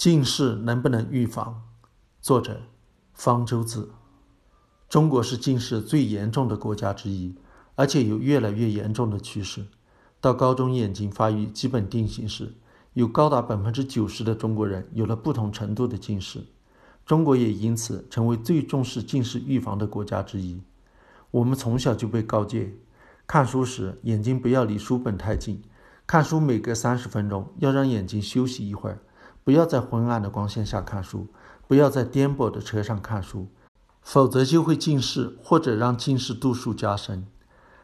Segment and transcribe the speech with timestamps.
[0.00, 1.62] 近视能不能预防？
[2.22, 2.62] 作者：
[3.12, 3.90] 方舟子。
[4.88, 7.34] 中国是近视最严重的国家之一，
[7.74, 9.66] 而且有越来越严重的趋势。
[10.18, 12.54] 到高中眼睛发育基本定型时，
[12.94, 16.46] 有高达百分之九十的中国人有了不同程度的近视。
[17.04, 20.62] 中国也因此成为最重视近视预防的国家之一。
[21.30, 22.72] 我们从小就被告诫，
[23.26, 25.60] 看书时眼睛不要离书本太近，
[26.06, 28.98] 看书每隔三十分钟要让眼睛休息一会儿。
[29.50, 31.26] 不要在昏暗的光线下看书，
[31.66, 33.48] 不要在颠簸的车上看书，
[34.00, 37.26] 否则就会近视或者让近视度数加深。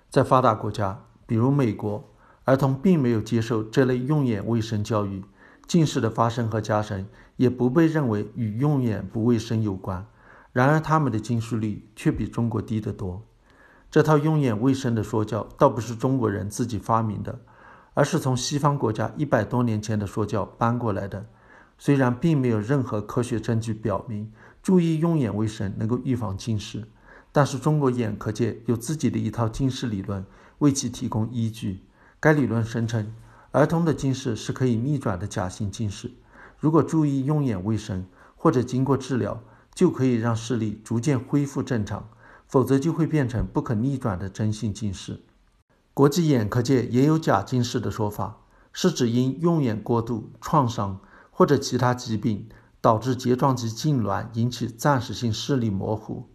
[0.08, 2.08] 在发达国家，比如美国，
[2.44, 5.24] 儿童并没有接受这类用眼卫生教育，
[5.66, 10.06] 近视的发生和加深也不被认为与用眼不卫生有关。
[10.52, 13.20] 然而，他们的近视率却比中国低得多。
[13.90, 17.40] 这套用眼卫生的说教倒不是中国人自己发明的，
[17.94, 21.26] 而是从西方国家一百多年前的说教搬过来的。
[21.78, 26.88] 虽然并没有任何科学证据表明注意用眼卫生能够预防近视，
[27.32, 30.24] 但是中国眼科界有自己的一套近视理论
[30.58, 31.80] 为其提供依据。
[32.18, 33.12] 该理论声称，
[33.52, 36.10] 儿童的近视是可以逆转的假性近视，
[36.58, 39.42] 如果注意用眼卫生或者经过治疗，
[39.74, 42.08] 就可以让视力逐渐恢复正常；
[42.48, 45.20] 否则就会变成不可逆转的真性近视。
[45.92, 48.38] 国际眼科界也有假近视的说法，
[48.72, 50.98] 是指因用眼过度、创伤。
[51.38, 52.48] 或者其他疾病
[52.80, 56.30] 导致睫状肌痉挛，引起暂时性视力模糊，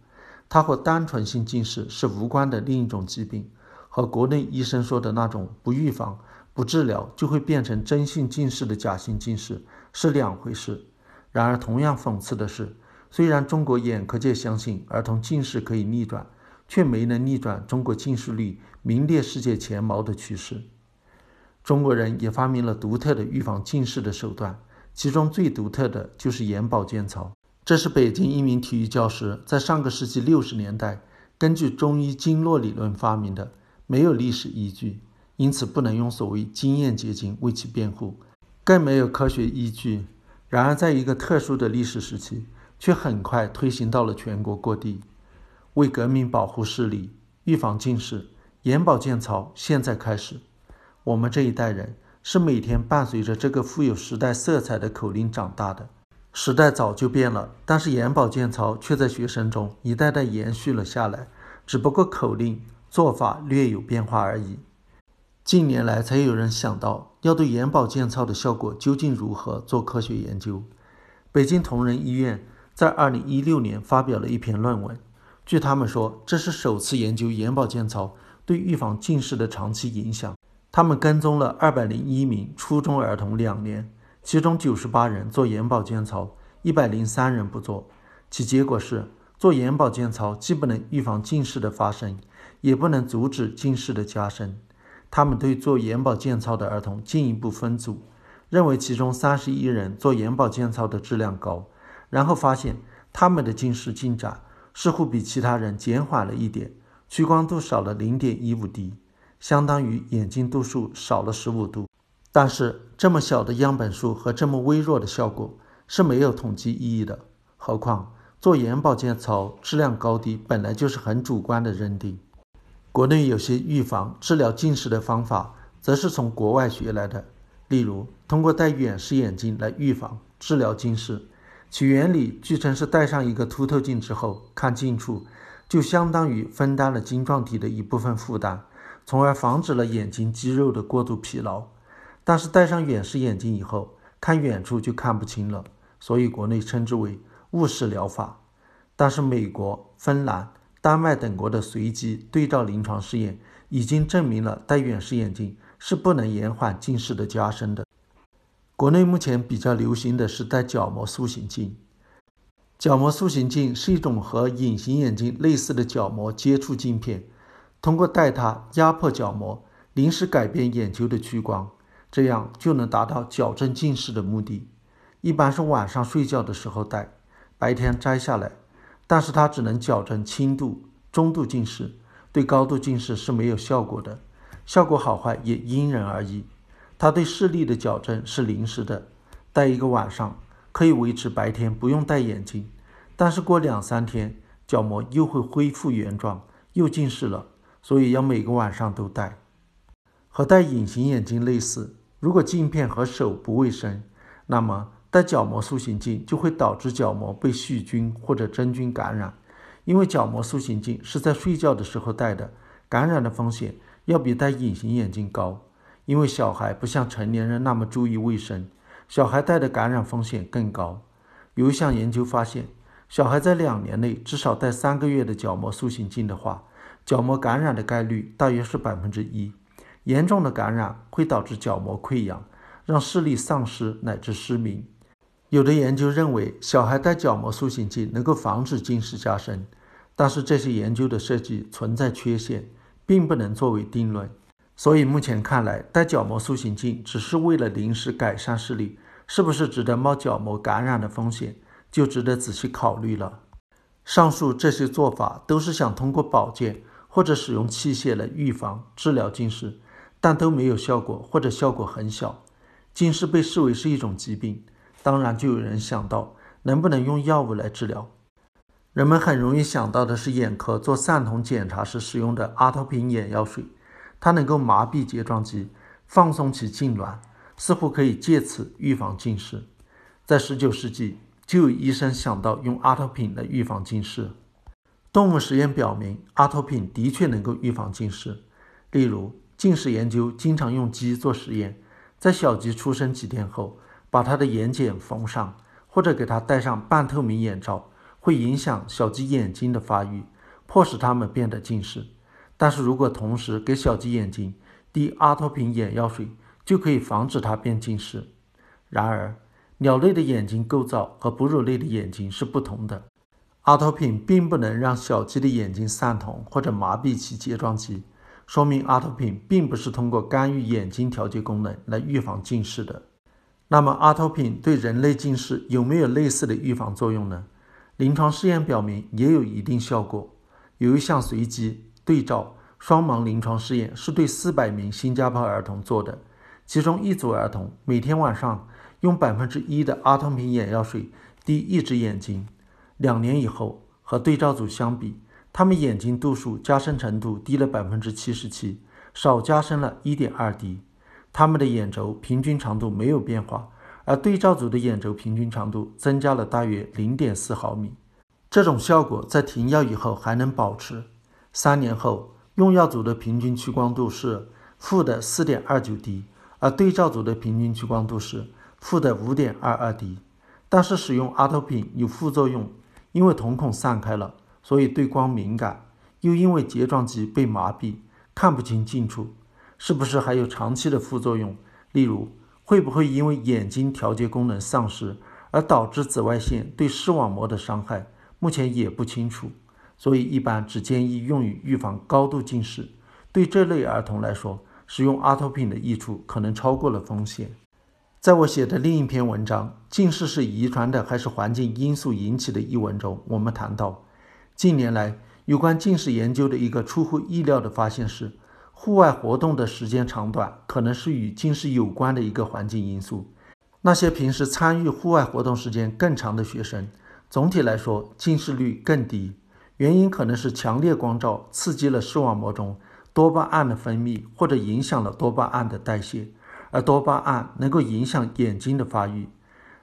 [0.48, 3.50] 它和单纯性近视是无关的另一种疾病，
[3.88, 6.20] 和国内医生说的那种不预防、
[6.54, 10.86] 不治疗就会变成真性近视的假性近视是两回事。
[11.32, 12.76] 然而，同样讽刺的是，
[13.10, 16.24] 虽然中国眼科界相信儿童近视可以逆转，
[16.68, 20.62] 却没能逆转中国近视率名列世界前茅的趋势。
[21.64, 24.60] 中国人也发明了独特的预防近视的手段。
[24.94, 27.32] 其中最独特的就是眼保健操，
[27.64, 31.00] 这是北京一名体育教师在上个世纪六十年代
[31.38, 33.52] 根据中医经络理论发明的，
[33.86, 35.00] 没有历史依据，
[35.36, 38.16] 因此不能用所谓经验结晶为其辩护，
[38.62, 40.04] 更没有科学依据。
[40.48, 42.44] 然而，在一个特殊的历史时期，
[42.78, 45.00] 却很快推行到了全国各地。
[45.74, 47.10] 为革命保护视力、
[47.44, 48.28] 预防近视，
[48.64, 50.38] 眼保健操现在开始。
[51.04, 51.96] 我们这一代人。
[52.22, 55.88] 是每天伴随着这个富有时代色彩的口令长大的。
[56.32, 61.28] 时代早就变了，但是眼保健操却在学生中一代代延续了下来，
[61.66, 64.60] 只不过口令做法略有变化而已。
[65.44, 70.62] 近年来才有人想到要对眼保健操的效果究竟如何做科学研究。
[71.32, 74.96] 北京同仁医院在2016年发表了一篇论文，
[75.44, 78.14] 据他们说，这是首次研究眼保健操
[78.46, 80.32] 对预防近视的长期影响。
[80.74, 87.90] 他们跟踪了二百零一名初中儿童两年，其中九十八人做眼保健操，一百零三人不做。
[88.30, 92.18] 其结果是，做眼保健操既不能预防近视的发生，
[92.62, 94.58] 也不能阻止近视的加深。
[95.10, 98.00] 他们对做眼保健操的儿童进一步分组，
[98.48, 101.66] 认为其中三十一人做眼保健操的质量高，
[102.08, 102.76] 然后发现
[103.12, 104.40] 他们的近视进展
[104.72, 106.72] 似乎比其他人减缓了一点，
[107.10, 108.94] 屈光度少了零点一五 d。
[109.42, 111.88] 相当于眼睛度数少了十五度，
[112.30, 115.52] 但是这么小的样本数和这么微弱的效果
[115.88, 117.18] 是没有统计意义的。
[117.56, 122.16] 何况做眼保健操质量高低本来就是很主观的认定。
[122.92, 127.24] 国内有些预防治疗近视的方法，则是从国外学来的。
[127.66, 131.20] 例如，通过戴远视眼镜来预防治疗近视，
[131.68, 135.26] 其原理据称是戴上一个凸透镜之后看近处，
[135.68, 138.62] 就相当于分担了晶状体的一部分负担。
[139.04, 141.64] 从而防止了眼睛肌肉的过度疲劳，
[142.24, 145.64] 但是戴上远视眼镜以后，看远处就看不清了，
[145.98, 147.20] 所以国内称之为
[147.50, 148.40] 雾视疗法。
[148.94, 153.38] 但是美国、芬兰、丹麦等国的随机对照临床试验
[153.68, 157.84] 已经证明了戴远视眼镜是不能延缓近视的加深的。
[158.76, 161.76] 国内目前比较流行的是戴角膜塑形镜。
[162.78, 167.24] 角膜塑形镜是一种和隐形眼镜类似的角膜接触镜片。
[167.82, 171.68] 通过戴它压迫角膜，临时改变眼球的屈光，
[172.12, 174.68] 这样就能达到矫正近视的目的。
[175.20, 177.12] 一般是晚上睡觉的时候戴，
[177.58, 178.52] 白天摘下来。
[179.08, 181.92] 但是它只能矫正轻度、中度近视，
[182.30, 184.20] 对高度近视是没有效果的。
[184.64, 186.46] 效果好坏也因人而异。
[186.96, 189.08] 它对视力的矫正是临时的，
[189.52, 190.38] 戴一个晚上
[190.70, 192.70] 可以维持白天不用戴眼镜，
[193.16, 194.36] 但是过两三天
[194.68, 196.42] 角膜又会恢复原状，
[196.74, 197.46] 又近视了。
[197.82, 199.36] 所以要每个晚上都戴，
[200.28, 201.96] 和戴隐形眼镜类似。
[202.20, 204.02] 如果镜片和手不卫生，
[204.46, 209.34] 那么戴角膜塑形镜就会导致角膜被细菌或者真菌感染，
[209.84, 212.52] 因为角膜塑形镜是在睡觉的时候戴的，
[212.88, 213.74] 感染的风险
[214.04, 215.60] 要比戴隐形眼镜高。
[216.04, 218.68] 因为小孩不像成年人那么注意卫生，
[219.08, 221.02] 小孩戴的感染风险更高。
[221.54, 222.66] 有一项研究发现，
[223.08, 226.64] 小孩在两年内至少戴三个月的角膜塑形镜的话，
[227.04, 229.52] 角膜感染的概率大约是百分之一。
[230.04, 232.44] 严重的感染会导致角膜溃疡，
[232.84, 234.84] 让视力丧失乃至失明。
[235.50, 239.66] 有的研究认为，小孩戴角膜塑形镜能够防止近视加深，
[240.16, 242.68] 但是这些研究的设计存在缺陷，
[243.06, 244.28] 并不能作为定论。
[244.74, 251.54] 所以目前看来，戴角膜塑形镜只是为了临时改善视力，是不是值得冒角膜感染的风险，
[251.90, 253.40] 就值得仔细考虑了。
[254.04, 259.78] 上述这些做法都是想通过保健或者使用器械来预防、治疗近视，
[260.20, 262.42] 但都没有效果，或者效果很小。
[262.92, 264.64] 近视被视为是一种疾病。
[265.02, 268.10] 当然，就有人想到能不能用药物来治疗。
[268.92, 273.64] 人们很容易想到的是眼科做散瞳检查时使用的阿托品眼药水，
[274.20, 275.70] 它能够麻痹睫状肌，
[276.06, 277.16] 放松其痉挛，
[277.56, 279.64] 似乎可以借此预防近视。
[280.26, 281.18] 在19世纪，
[281.52, 284.30] 就有医生想到用阿托品来预防近视。
[285.12, 288.42] 动物实验表明，阿托品的确能够预防近视。
[288.90, 291.78] 例如，近视研究经常用鸡做实验，
[292.18, 293.78] 在小鸡出生几天后。
[294.08, 300.22] 把它的眼睑缝上，或者给它戴上半透明眼罩，会影响小鸡眼睛的发育，
[300.66, 302.06] 迫使它们变得近视。
[302.56, 304.54] 但是如果同时给小鸡眼睛
[304.90, 306.30] 滴阿托品眼药水，
[306.64, 308.28] 就可以防止它变近视。
[308.88, 309.36] 然而，
[309.82, 313.02] 鸟类的眼睛构造和哺乳类的眼睛是不同的，
[313.62, 318.04] 阿托品并不能让小鸡的眼睛散瞳或者麻痹其睫状肌，
[318.46, 323.02] 说明阿托品并不是通过干预眼睛调节功能来预防近视的。
[323.66, 327.44] 那么，阿托品对人类近视有没有类似的预防作用呢？
[327.96, 330.32] 临床试验表明也有一定效果。
[330.78, 336.16] 有一项随机对照双盲临床试验是对四百名新加坡儿童做的，
[336.66, 338.68] 其中一组儿童每天晚上
[339.02, 341.10] 用百分之一的阿托品眼药水
[341.44, 342.46] 滴一只眼睛，
[342.96, 345.18] 两年以后和对照组相比，
[345.52, 348.80] 他们眼睛度数加深程度低了百分之七十七，
[349.12, 350.80] 少加深了一点二滴。
[351.32, 353.70] 他们的眼轴平均长度没有变化，
[354.04, 357.94] 而对照组的眼轴平均长度增加了大约零点四毫米。
[358.50, 361.04] 这种效果在停药以后还能保持。
[361.52, 364.48] 三年后，用药组的平均屈光度是
[364.78, 366.24] 负的四点二九 d，
[366.60, 368.50] 而对照组的平均屈光度是
[368.82, 370.18] 负的五点二二 d。
[370.68, 372.68] 但是使用阿托品有副作用，
[373.12, 375.86] 因为瞳孔散开了，所以对光敏感，
[376.22, 377.94] 又因为睫状肌被麻痹，
[378.34, 379.34] 看不清近处。
[379.78, 381.56] 是不是还有长期的副作用？
[381.92, 382.32] 例如，
[382.64, 385.16] 会不会因为眼睛调节功能丧失
[385.52, 388.06] 而导致紫外线对视网膜的伤害？
[388.40, 389.52] 目前也不清楚。
[389.96, 392.88] 所以，一般只建议用于预防高度近视。
[393.30, 394.58] 对这类儿童来说，
[394.88, 397.54] 使用阿托品的益处可能超过了风险。
[398.22, 404.04] 在我写的另一篇文章《近视是遗传的还是环境因素引起的》一文中，我们谈到，
[404.54, 408.30] 近年来有关近视研究的一个出乎意料的发现是。
[408.70, 413.26] 户外活动的时间长短可能是与近视有关的一个环境因素。
[413.80, 416.86] 那些平时参与户外活动时间更长的学生，
[417.28, 419.32] 总体来说近视率更低。
[419.78, 422.78] 原因可能是强烈光照刺激了视网膜中
[423.12, 426.28] 多巴胺的分泌，或者影响了多巴胺的代谢，
[426.72, 429.28] 而多巴胺能够影响眼睛的发育。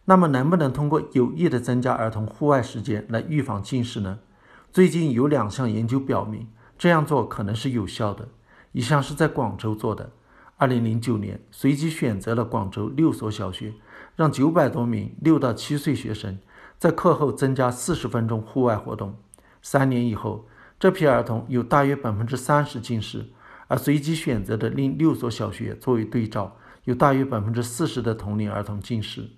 [0.06, 4.20] 那么，能不能通过有意的增加儿童户外时间来预防近视呢？
[4.72, 8.28] 最近有两项研究表明，这样做可能是有效的。
[8.72, 10.12] 一项是在广州做的。
[10.58, 13.74] 二零零九年，随机选择了广州六所小学，
[14.16, 16.38] 让九百多名六到七岁学生
[16.78, 19.16] 在课后增加四十分钟户外活动。
[19.62, 20.48] 三年以后，
[20.80, 23.28] 这批儿童有大约百分之三十近视，
[23.68, 26.58] 而随机选择的另六所小学作为对照，
[26.90, 29.30] 有大约百分之四十的同龄儿童近视。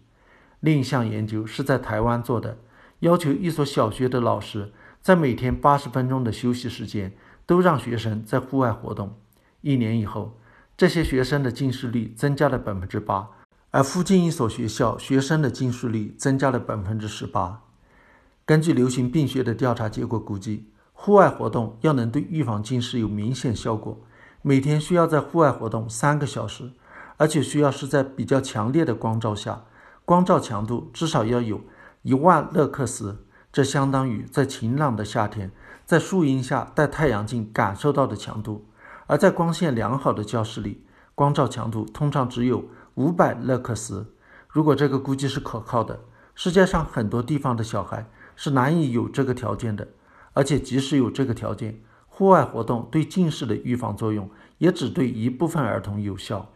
[0.62, 2.58] 另一项研究是在台湾做的，
[3.02, 7.14] 要求一所小学的老师在每天八十分钟的休息时间。
[7.46, 9.18] 都让学生在户外活动。
[9.60, 10.40] 一年以后，
[10.78, 13.28] 这些学生的近视率增加了百分之八，
[13.72, 17.64] 而附近一所学校学生的近视率增加了百分之十八。
[18.46, 24.00] 根据流行病学的调查结果估计，户外活动要能对预防近视有明显效果，
[24.42, 26.72] 每天需要在户外活动三个小时，
[27.22, 29.66] 而且需要是在比较强烈的光照下，
[30.06, 31.62] 光照强度至少要有
[32.02, 33.24] 一万勒克斯，
[33.54, 35.52] 这相当于在晴朗的夏天。
[35.86, 38.66] 在树荫下戴太阳镜感受到的强度，
[39.06, 44.16] 而在光线良好的教室里，光照强度通常只有五百勒克斯。
[44.50, 46.00] 如果这个估计是可靠的，
[46.34, 49.88] 世界上很多地方的小孩是难以有这个条件的，
[50.34, 56.50] 而且即使有这个条件，户外活动对近视的预防作用也只对一部分儿童有效，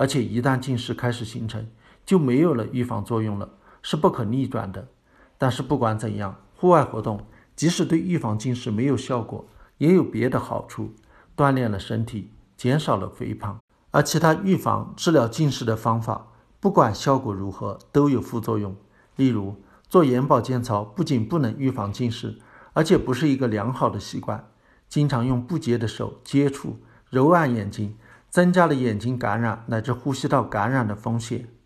[0.00, 1.68] 而且一旦近视开始形成，
[2.06, 3.50] 就没有了预防作用了，
[3.82, 4.88] 是不可逆转的。
[5.36, 9.44] 但是不管怎样，户外活动即使对预防近视没有效果，
[9.76, 10.94] 也有别的好处，
[11.36, 13.60] 锻炼了身体，减少了肥胖。
[13.90, 16.28] 而其他预防、治疗近视的方法，
[16.60, 18.74] 不管效果如何，都有副作用。
[19.16, 19.54] 例如，
[19.90, 22.38] 做眼保健操不仅不能预防近视，
[22.72, 24.48] 而且不是一个良好的习惯。
[24.88, 26.78] 经常用不洁的手接触、
[27.10, 27.94] 揉按眼睛，
[28.30, 31.59] 增加了眼睛感染乃至呼吸道感染的风险。